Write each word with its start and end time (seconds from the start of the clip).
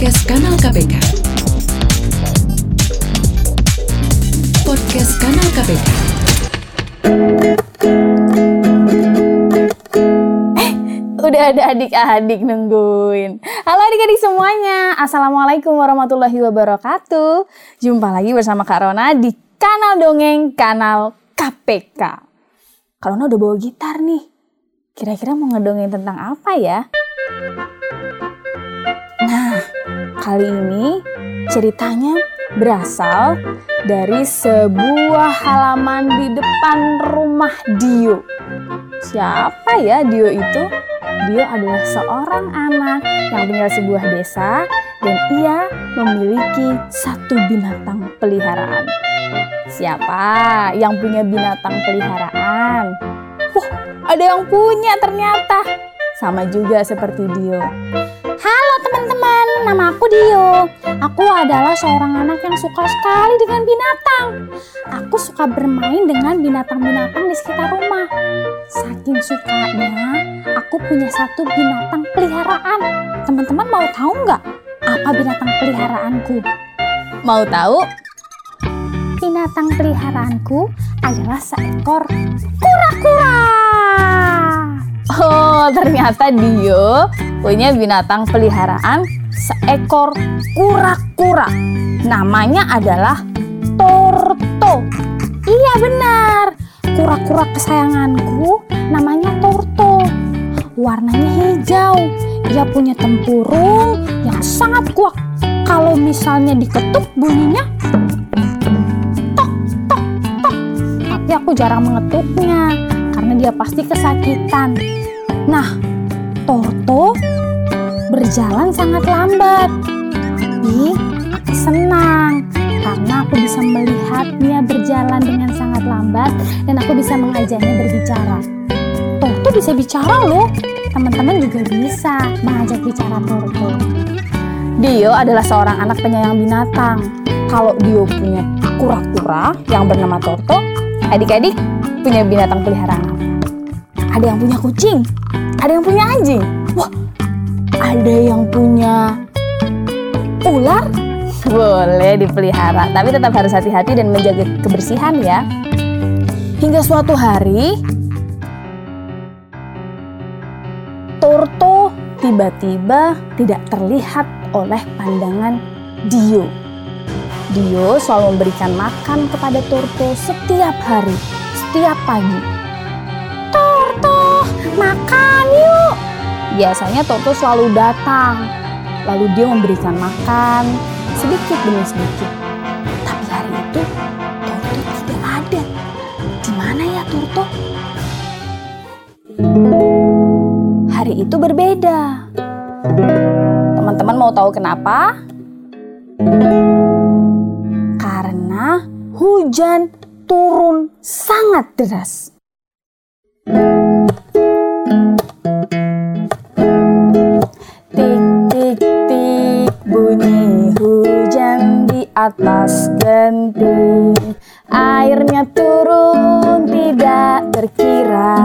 Podcast 0.00 0.24
Kanal 0.24 0.56
KPK. 0.56 0.94
Podcast 4.64 5.12
Kanal 5.20 5.48
KPK. 5.52 5.88
Udah 11.20 11.42
ada 11.52 11.62
adik-adik 11.76 12.40
nungguin. 12.40 13.44
Halo 13.44 13.80
adik-adik 13.92 14.16
semuanya. 14.24 14.96
Assalamualaikum 14.96 15.76
warahmatullahi 15.76 16.48
wabarakatuh. 16.48 17.44
Jumpa 17.84 18.08
lagi 18.08 18.32
bersama 18.32 18.64
Kak 18.64 18.80
Rona 18.80 19.12
di 19.12 19.36
kanal 19.60 20.00
dongeng 20.00 20.56
kanal 20.56 21.12
KPK. 21.36 22.00
Kak 22.96 23.04
Rona 23.04 23.28
udah 23.28 23.36
bawa 23.36 23.52
gitar 23.60 24.00
nih. 24.00 24.24
Kira-kira 24.96 25.36
mau 25.36 25.52
ngedongeng 25.52 25.92
tentang 25.92 26.16
apa 26.16 26.56
ya? 26.56 26.88
Kali 30.30 30.46
ini 30.46 31.02
ceritanya 31.50 32.14
berasal 32.54 33.34
dari 33.82 34.22
sebuah 34.22 35.26
halaman 35.42 36.06
di 36.06 36.38
depan 36.38 37.02
rumah 37.02 37.50
Dio. 37.82 38.22
Siapa 39.10 39.82
ya 39.82 40.06
Dio 40.06 40.30
itu? 40.30 40.62
Dio 41.26 41.42
adalah 41.42 41.82
seorang 41.82 42.46
anak 42.46 43.02
yang 43.34 43.50
tinggal 43.50 43.70
sebuah 43.74 44.02
desa 44.06 44.70
dan 45.02 45.18
ia 45.34 45.66
memiliki 45.98 46.78
satu 46.94 47.34
binatang 47.50 48.14
peliharaan. 48.22 48.86
Siapa 49.66 50.70
yang 50.78 50.94
punya 51.02 51.26
binatang 51.26 51.74
peliharaan? 51.82 52.94
Wah, 53.50 53.68
ada 54.06 54.22
yang 54.22 54.46
punya 54.46 54.94
ternyata. 55.02 55.66
Sama 56.22 56.46
juga 56.46 56.86
seperti 56.86 57.26
Dio. 57.34 57.66
Halo 58.40 58.74
teman-teman, 58.86 59.39
nama 59.70 59.94
aku 59.94 60.02
Dio. 60.10 60.66
Aku 60.98 61.22
adalah 61.30 61.70
seorang 61.78 62.26
anak 62.26 62.42
yang 62.42 62.58
suka 62.58 62.90
sekali 62.90 63.34
dengan 63.38 63.62
binatang. 63.62 64.26
Aku 64.98 65.14
suka 65.14 65.46
bermain 65.46 66.10
dengan 66.10 66.42
binatang-binatang 66.42 67.30
di 67.30 67.34
sekitar 67.38 67.70
rumah. 67.70 68.10
Saking 68.66 69.22
sukanya, 69.22 70.10
aku 70.58 70.74
punya 70.90 71.06
satu 71.14 71.46
binatang 71.46 72.02
peliharaan. 72.18 72.80
Teman-teman 73.22 73.66
mau 73.70 73.86
tahu 73.94 74.10
nggak 74.26 74.42
apa 74.90 75.08
binatang 75.14 75.50
peliharaanku? 75.62 76.36
Mau 77.22 77.42
tahu? 77.46 77.78
Binatang 79.22 79.70
peliharaanku 79.78 80.66
adalah 81.06 81.38
seekor 81.38 82.02
kura-kura. 82.58 83.38
Oh, 85.14 85.70
ternyata 85.70 86.34
Dio 86.34 87.06
punya 87.38 87.70
binatang 87.70 88.26
peliharaan 88.26 89.19
seekor 89.40 90.12
kura-kura. 90.52 91.48
Namanya 92.04 92.68
adalah 92.68 93.24
Torto. 93.80 94.84
Iya 95.48 95.72
benar, 95.80 96.46
kura-kura 96.84 97.48
kesayanganku 97.56 98.60
namanya 98.92 99.32
Torto. 99.40 100.04
Warnanya 100.76 101.56
hijau. 101.56 101.96
Ia 102.50 102.66
punya 102.66 102.92
tempurung 102.98 104.04
yang 104.26 104.42
sangat 104.44 104.92
kuat. 104.92 105.16
Kalau 105.64 105.94
misalnya 105.94 106.52
diketuk 106.52 107.06
bunyinya 107.14 107.62
tok 107.78 108.10
tok 108.34 108.50
tok. 109.38 110.56
Tapi 111.06 111.30
aku 111.30 111.50
jarang 111.54 111.86
mengetuknya 111.86 112.74
karena 113.14 113.32
dia 113.38 113.52
pasti 113.54 113.86
kesakitan. 113.86 114.74
Nah, 115.46 115.78
Torto 116.42 117.09
berjalan 118.30 118.70
sangat 118.70 119.02
lambat. 119.10 119.66
Tapi 120.38 120.94
aku 121.34 121.50
senang 121.50 122.46
karena 122.54 123.26
aku 123.26 123.34
bisa 123.42 123.58
melihatnya 123.58 124.62
berjalan 124.62 125.18
dengan 125.18 125.50
sangat 125.50 125.82
lambat 125.82 126.30
dan 126.62 126.78
aku 126.78 126.94
bisa 126.94 127.18
mengajaknya 127.18 127.74
berbicara. 127.82 128.38
Torto 129.18 129.48
bisa 129.50 129.74
bicara 129.74 130.30
loh. 130.30 130.46
Teman-teman 130.94 131.42
juga 131.42 131.58
bisa 131.74 132.30
mengajak 132.46 132.78
bicara 132.86 133.18
Torto. 133.26 133.68
Dio 134.78 135.10
adalah 135.10 135.42
seorang 135.42 135.82
anak 135.82 135.98
penyayang 135.98 136.38
binatang. 136.38 137.02
Kalau 137.50 137.74
Dio 137.82 138.06
punya 138.06 138.46
kura-kura 138.78 139.58
yang 139.74 139.90
bernama 139.90 140.22
Torto, 140.22 140.62
adik-adik 141.10 141.58
punya 142.06 142.22
binatang 142.22 142.62
peliharaan? 142.62 143.42
Ada 144.14 144.22
yang 144.30 144.38
punya 144.38 144.54
kucing, 144.62 145.02
ada 145.58 145.74
yang 145.74 145.82
punya 145.82 146.06
anjing. 146.06 146.42
Wah, 146.78 146.86
ada 147.90 148.16
yang 148.22 148.46
punya 148.46 149.18
ular? 150.46 150.86
Boleh 151.50 152.14
dipelihara, 152.22 152.86
tapi 152.94 153.10
tetap 153.10 153.34
harus 153.34 153.50
hati-hati 153.50 153.98
dan 153.98 154.14
menjaga 154.14 154.46
kebersihan 154.62 155.18
ya. 155.18 155.42
Hingga 156.62 156.86
suatu 156.86 157.18
hari, 157.18 157.74
Torto 161.18 161.90
tiba-tiba 162.22 163.18
tidak 163.34 163.58
terlihat 163.66 164.28
oleh 164.54 164.78
pandangan 164.94 165.58
Dio. 166.06 166.46
Dio 167.50 167.98
selalu 167.98 168.38
memberikan 168.38 168.70
makan 168.78 169.26
kepada 169.34 169.58
Torto 169.66 170.14
setiap 170.14 170.78
hari, 170.86 171.16
setiap 171.58 171.98
pagi. 172.06 172.38
Torto, 173.50 174.46
makan 174.78 175.44
yuk! 175.50 176.09
Biasanya 176.50 177.06
Torto 177.06 177.30
selalu 177.30 177.70
datang, 177.78 178.42
lalu 179.06 179.30
dia 179.38 179.46
memberikan 179.46 179.94
makan 179.94 180.66
sedikit 181.14 181.58
demi 181.62 181.84
sedikit. 181.86 182.30
Tapi 183.06 183.24
hari 183.30 183.52
itu 183.54 183.82
Torto 184.42 184.98
tidak 185.06 185.22
ada. 185.22 185.62
Di 186.42 186.52
mana 186.58 186.82
ya 186.82 187.02
Torto? 187.06 187.44
Hari 190.90 191.12
itu 191.22 191.36
berbeda. 191.38 192.28
Teman-teman 193.78 194.16
mau 194.18 194.34
tahu 194.34 194.50
kenapa? 194.50 195.22
Karena 197.94 198.84
hujan 199.14 199.94
turun 200.26 200.90
sangat 200.98 201.78
deras. 201.78 202.34
Atas 212.70 212.86
genting 213.02 214.14
Airnya 214.70 215.42
turun 215.50 216.70
tidak 216.70 217.50
terkira 217.50 218.38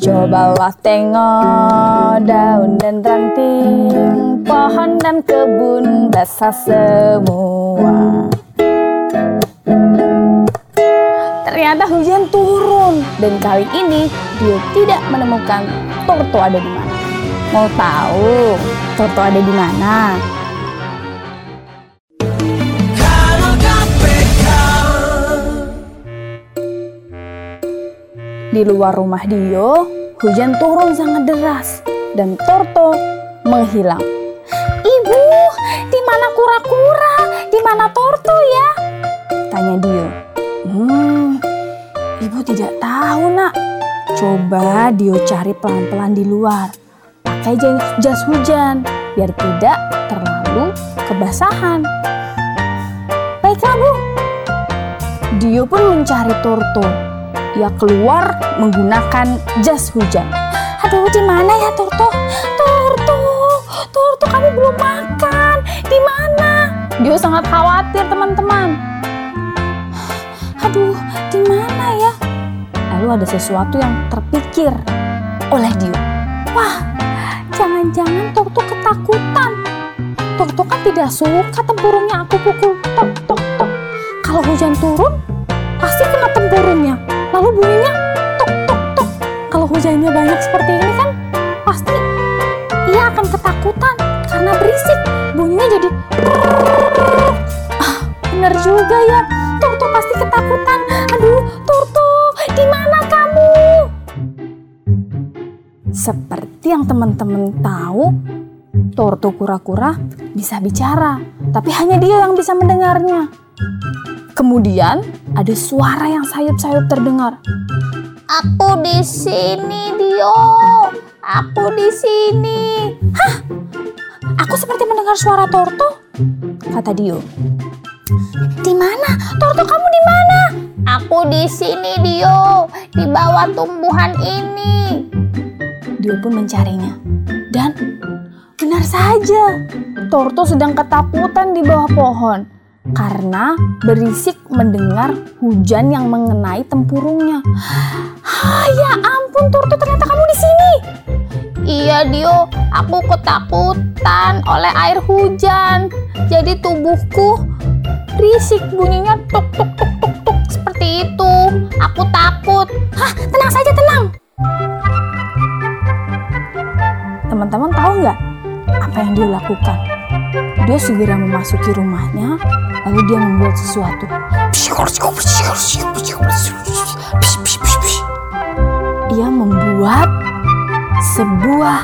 Cobalah 0.00 0.72
tengok 0.80 2.24
daun 2.24 2.80
dan 2.80 3.04
ranting 3.04 4.40
Pohon 4.48 4.96
dan 4.96 5.20
kebun 5.20 6.08
basah 6.08 6.56
semua 6.56 8.32
Ternyata 11.44 11.84
hujan 11.84 12.24
turun 12.32 13.04
dan 13.20 13.36
kali 13.36 13.68
ini 13.76 14.08
dia 14.40 14.56
tidak 14.72 15.00
menemukan 15.12 15.68
Torto 16.08 16.40
ada 16.40 16.56
di 16.56 16.70
mana. 16.72 16.96
Mau 17.52 17.68
tahu 17.76 18.56
Torto 18.96 19.20
ada 19.20 19.36
di 19.36 19.52
mana? 19.52 20.41
Di 28.52 28.68
luar 28.68 28.92
rumah 28.92 29.24
Dio, 29.24 29.88
hujan 30.20 30.52
turun 30.60 30.92
sangat 30.92 31.24
deras 31.24 31.80
dan 32.12 32.36
Torto 32.36 32.92
menghilang. 33.48 34.04
Ibu, 34.84 35.24
di 35.88 36.00
mana 36.04 36.26
kura-kura? 36.36 37.48
Di 37.48 37.56
mana 37.64 37.88
Torto 37.88 38.36
ya? 38.36 38.68
Tanya 39.48 39.80
Dio. 39.80 40.06
Hmm, 40.68 41.40
ibu 42.20 42.38
tidak 42.44 42.76
tahu 42.76 43.32
nak. 43.32 43.56
Coba 44.20 44.92
Dio 44.92 45.16
cari 45.24 45.56
pelan-pelan 45.56 46.12
di 46.12 46.28
luar. 46.28 46.68
Pakai 47.24 47.56
jas, 48.04 48.20
hujan 48.28 48.84
biar 49.16 49.32
tidak 49.32 49.80
terlalu 50.12 50.76
kebasahan. 51.08 51.80
Baiklah 53.40 53.74
bu. 53.80 53.92
Dio 55.40 55.64
pun 55.64 56.04
mencari 56.04 56.36
Torto. 56.44 57.11
Ia 57.52 57.68
keluar 57.76 58.32
menggunakan 58.56 59.36
jas 59.60 59.92
hujan. 59.92 60.24
Aduh, 60.88 61.04
di 61.12 61.20
mana 61.20 61.52
ya 61.52 61.70
Torto? 61.76 62.08
Torto, 62.56 63.20
Torto 63.92 64.24
kamu 64.24 64.56
belum 64.56 64.76
makan. 64.80 65.60
Di 65.84 65.98
mana? 66.00 66.72
Dio 67.04 67.12
sangat 67.20 67.44
khawatir 67.44 68.08
teman-teman. 68.08 68.80
Aduh, 70.64 70.96
di 71.28 71.40
mana 71.44 71.86
ya? 72.00 72.12
Lalu 72.96 73.20
ada 73.20 73.26
sesuatu 73.28 73.76
yang 73.76 74.08
terpikir 74.08 74.72
oleh 75.52 75.72
Dio. 75.76 75.92
Wah, 76.56 76.80
jangan-jangan 77.52 78.32
Torto 78.32 78.64
ketakutan. 78.64 79.52
Torto 80.40 80.62
kan 80.64 80.80
tidak 80.88 81.12
suka 81.12 81.60
tempurungnya 81.60 82.24
aku 82.24 82.40
pukul 82.40 82.80
tok 82.96 83.12
tok 83.28 83.42
tok. 83.60 83.70
Kalau 84.24 84.40
hujan 84.40 84.72
turun, 84.80 85.20
pasti 85.76 86.08
kena 86.08 86.32
tempurungnya. 86.32 87.11
Lalu 87.32 87.48
bunyinya 87.56 87.92
tok 88.36 88.50
tok 88.68 88.80
tok. 88.92 89.08
Kalau 89.48 89.66
hujannya 89.72 90.10
banyak 90.12 90.38
seperti 90.44 90.70
ini 90.76 90.92
kan, 91.00 91.08
pasti 91.64 91.96
ia 92.92 93.08
akan 93.08 93.24
ketakutan 93.24 93.94
karena 94.28 94.52
berisik. 94.60 94.98
Bunyinya 95.32 95.66
jadi 95.72 95.88
ah, 97.80 97.96
bener 98.28 98.52
juga 98.60 98.98
ya. 99.08 99.20
Torto 99.64 99.86
pasti 99.96 100.14
ketakutan. 100.20 100.78
Aduh, 101.16 101.40
Torto, 101.64 102.08
di 102.52 102.64
mana 102.68 102.98
kamu? 103.08 103.50
Seperti 105.88 106.66
yang 106.68 106.84
teman-teman 106.84 107.64
tahu, 107.64 108.04
Torto 108.92 109.32
kura-kura 109.32 109.96
bisa 110.36 110.60
bicara, 110.60 111.16
tapi 111.48 111.72
hanya 111.72 111.96
dia 111.96 112.28
yang 112.28 112.36
bisa 112.36 112.52
mendengarnya. 112.52 113.32
Kemudian 114.42 115.06
ada 115.38 115.54
suara 115.54 116.10
yang 116.10 116.26
sayup-sayup 116.26 116.90
terdengar. 116.90 117.38
Aku 118.26 118.74
di 118.82 118.98
sini, 119.06 119.94
Dio. 119.94 120.34
Aku 121.22 121.70
di 121.78 121.86
sini. 121.94 122.90
Hah? 123.14 123.38
Aku 124.42 124.58
seperti 124.58 124.82
mendengar 124.82 125.14
suara 125.14 125.46
Torto, 125.46 126.10
kata 126.58 126.90
Dio. 126.90 127.22
Di 128.66 128.74
mana? 128.74 129.14
Torto 129.38 129.62
kamu 129.62 129.86
di 129.86 130.02
mana? 130.10 130.40
Aku 130.98 131.22
di 131.30 131.46
sini, 131.46 132.02
Dio. 132.02 132.66
Di 132.98 133.06
bawah 133.06 133.46
tumbuhan 133.54 134.10
ini. 134.26 135.06
Dio 136.02 136.18
pun 136.18 136.42
mencarinya. 136.42 136.90
Dan 137.54 137.78
benar 138.58 138.82
saja, 138.82 139.70
Torto 140.10 140.42
sedang 140.42 140.74
ketakutan 140.74 141.54
di 141.54 141.62
bawah 141.62 141.86
pohon 141.94 142.61
karena 142.90 143.54
berisik 143.86 144.34
mendengar 144.50 145.14
hujan 145.38 145.94
yang 145.94 146.10
mengenai 146.10 146.66
tempurungnya. 146.66 147.38
Ah, 148.26 148.66
ya 148.66 148.98
ampun, 148.98 149.46
Torto 149.54 149.78
ternyata 149.78 150.02
kamu 150.02 150.24
di 150.26 150.36
sini. 150.36 150.72
Iya, 151.62 152.10
Dio. 152.10 152.50
Aku 152.74 152.98
ketakutan 153.06 154.42
oleh 154.50 154.72
air 154.74 154.98
hujan. 154.98 155.86
Jadi 156.26 156.58
tubuhku 156.58 157.46
berisik 158.18 158.66
bunyinya 158.74 159.14
tuk 159.30 159.46
tuk 159.54 159.70
tuk 159.78 159.92
tuk 160.02 160.14
tuk 160.26 160.38
seperti 160.50 161.06
itu. 161.06 161.34
Aku 161.78 162.02
takut. 162.10 162.66
Hah, 162.98 163.12
tenang 163.14 163.52
saja, 163.54 163.70
tenang. 163.70 164.04
Teman-teman 167.30 167.70
tahu 167.70 167.92
nggak 168.02 168.18
apa 168.82 168.96
yang 168.98 169.10
dia 169.14 169.28
lakukan? 169.30 170.01
Dia 170.62 170.78
segera 170.78 171.18
memasuki 171.18 171.74
rumahnya, 171.74 172.38
lalu 172.86 173.00
dia 173.10 173.18
membuat 173.18 173.58
sesuatu. 173.58 174.06
Ia 179.10 179.26
membuat 179.26 180.08
sebuah 181.18 181.78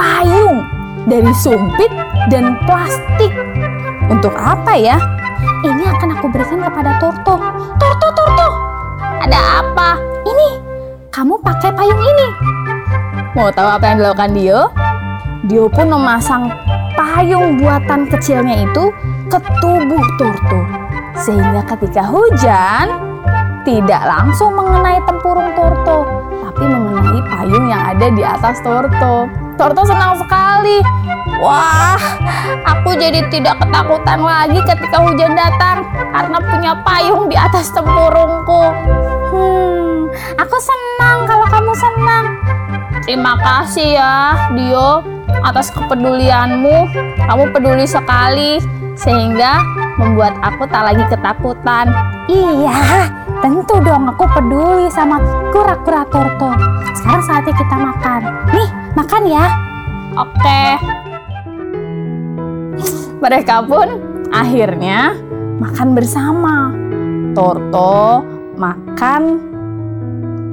payung 0.00 0.64
dari 1.04 1.32
sumpit 1.36 1.92
dan 2.32 2.56
plastik. 2.64 3.32
Untuk 4.08 4.32
apa 4.40 4.72
ya? 4.72 4.96
Ini 5.68 5.84
akan 5.92 6.16
aku 6.16 6.32
berikan 6.32 6.64
kepada 6.64 6.96
Torto. 6.96 7.36
Torto, 7.76 8.08
Torto. 8.16 8.48
Ada 9.20 9.60
apa? 9.60 10.00
Ini, 10.24 10.48
kamu 11.12 11.44
pakai 11.44 11.76
payung 11.76 12.00
ini. 12.00 12.28
Mau 13.36 13.52
tahu 13.52 13.68
apa 13.68 13.84
yang 13.84 14.00
dilakukan 14.00 14.32
Dio? 14.32 14.60
Dio 15.44 15.68
pun 15.68 15.92
memasang 15.92 16.48
payung 17.08 17.56
buatan 17.56 18.04
kecilnya 18.12 18.68
itu 18.68 18.92
ke 19.32 19.38
tubuh 19.64 20.04
Torto. 20.20 20.60
Sehingga 21.16 21.64
ketika 21.64 22.04
hujan, 22.04 22.86
tidak 23.64 24.02
langsung 24.04 24.52
mengenai 24.54 25.00
tempurung 25.08 25.50
Torto, 25.56 26.04
tapi 26.44 26.64
mengenai 26.68 27.20
payung 27.26 27.66
yang 27.72 27.82
ada 27.96 28.06
di 28.12 28.22
atas 28.22 28.60
Torto. 28.60 29.24
Torto 29.58 29.82
senang 29.88 30.20
sekali. 30.20 30.78
Wah, 31.42 31.98
aku 32.62 32.94
jadi 32.94 33.26
tidak 33.32 33.58
ketakutan 33.58 34.22
lagi 34.22 34.60
ketika 34.62 35.02
hujan 35.02 35.34
datang 35.34 35.82
karena 36.14 36.38
punya 36.38 36.72
payung 36.86 37.26
di 37.26 37.34
atas 37.34 37.72
tempurungku. 37.74 38.62
Hmm, 39.34 40.06
aku 40.38 40.56
senang 40.60 41.26
kalau 41.26 41.46
kamu 41.50 41.72
senang. 41.74 42.26
Terima 43.02 43.34
kasih 43.40 43.96
ya, 43.96 44.14
Dio, 44.52 45.17
atas 45.44 45.70
kepedulianmu. 45.72 46.76
Kamu 47.24 47.44
peduli 47.52 47.84
sekali 47.84 48.62
sehingga 48.98 49.62
membuat 49.98 50.34
aku 50.42 50.66
tak 50.70 50.92
lagi 50.92 51.04
ketakutan. 51.10 51.90
Iya, 52.28 53.08
tentu 53.42 53.78
dong 53.82 54.10
aku 54.10 54.24
peduli 54.34 54.90
sama 54.90 55.18
kura-kura 55.54 56.02
Torto. 56.10 56.50
Sekarang 56.98 57.22
saatnya 57.24 57.54
kita 57.54 57.76
makan. 57.76 58.20
Nih, 58.52 58.68
makan 58.98 59.22
ya. 59.26 59.46
Oke. 60.18 60.64
Mereka 63.18 63.66
pun 63.66 63.86
akhirnya 64.30 65.14
makan 65.58 65.94
bersama. 65.94 66.70
Torto 67.36 68.26
makan 68.58 69.22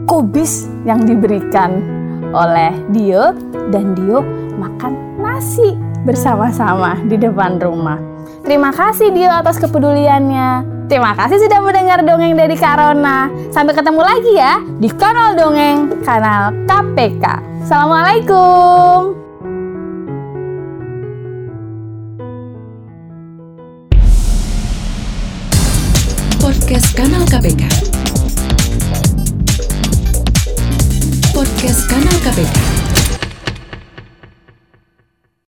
kubis 0.05 0.69
yang 0.85 1.01
diberikan 1.01 1.94
oleh 2.35 2.75
Dio 2.91 3.31
dan 3.71 3.95
Dio 3.95 4.19
makan 4.59 5.23
nasi 5.23 5.73
bersama-sama 6.03 6.99
di 7.07 7.15
depan 7.15 7.57
rumah. 7.63 7.97
Terima 8.45 8.69
kasih 8.69 9.09
Dio 9.09 9.31
atas 9.31 9.57
kepeduliannya. 9.57 10.75
Terima 10.85 11.17
kasih 11.17 11.41
sudah 11.41 11.65
mendengar 11.65 12.05
dongeng 12.05 12.37
dari 12.37 12.53
Karona. 12.53 13.25
Sampai 13.49 13.73
ketemu 13.73 14.01
lagi 14.05 14.33
ya 14.37 14.61
di 14.77 14.89
kanal 14.93 15.33
dongeng 15.33 16.05
kanal 16.05 16.53
KPK. 16.69 17.25
Assalamualaikum. 17.65 19.24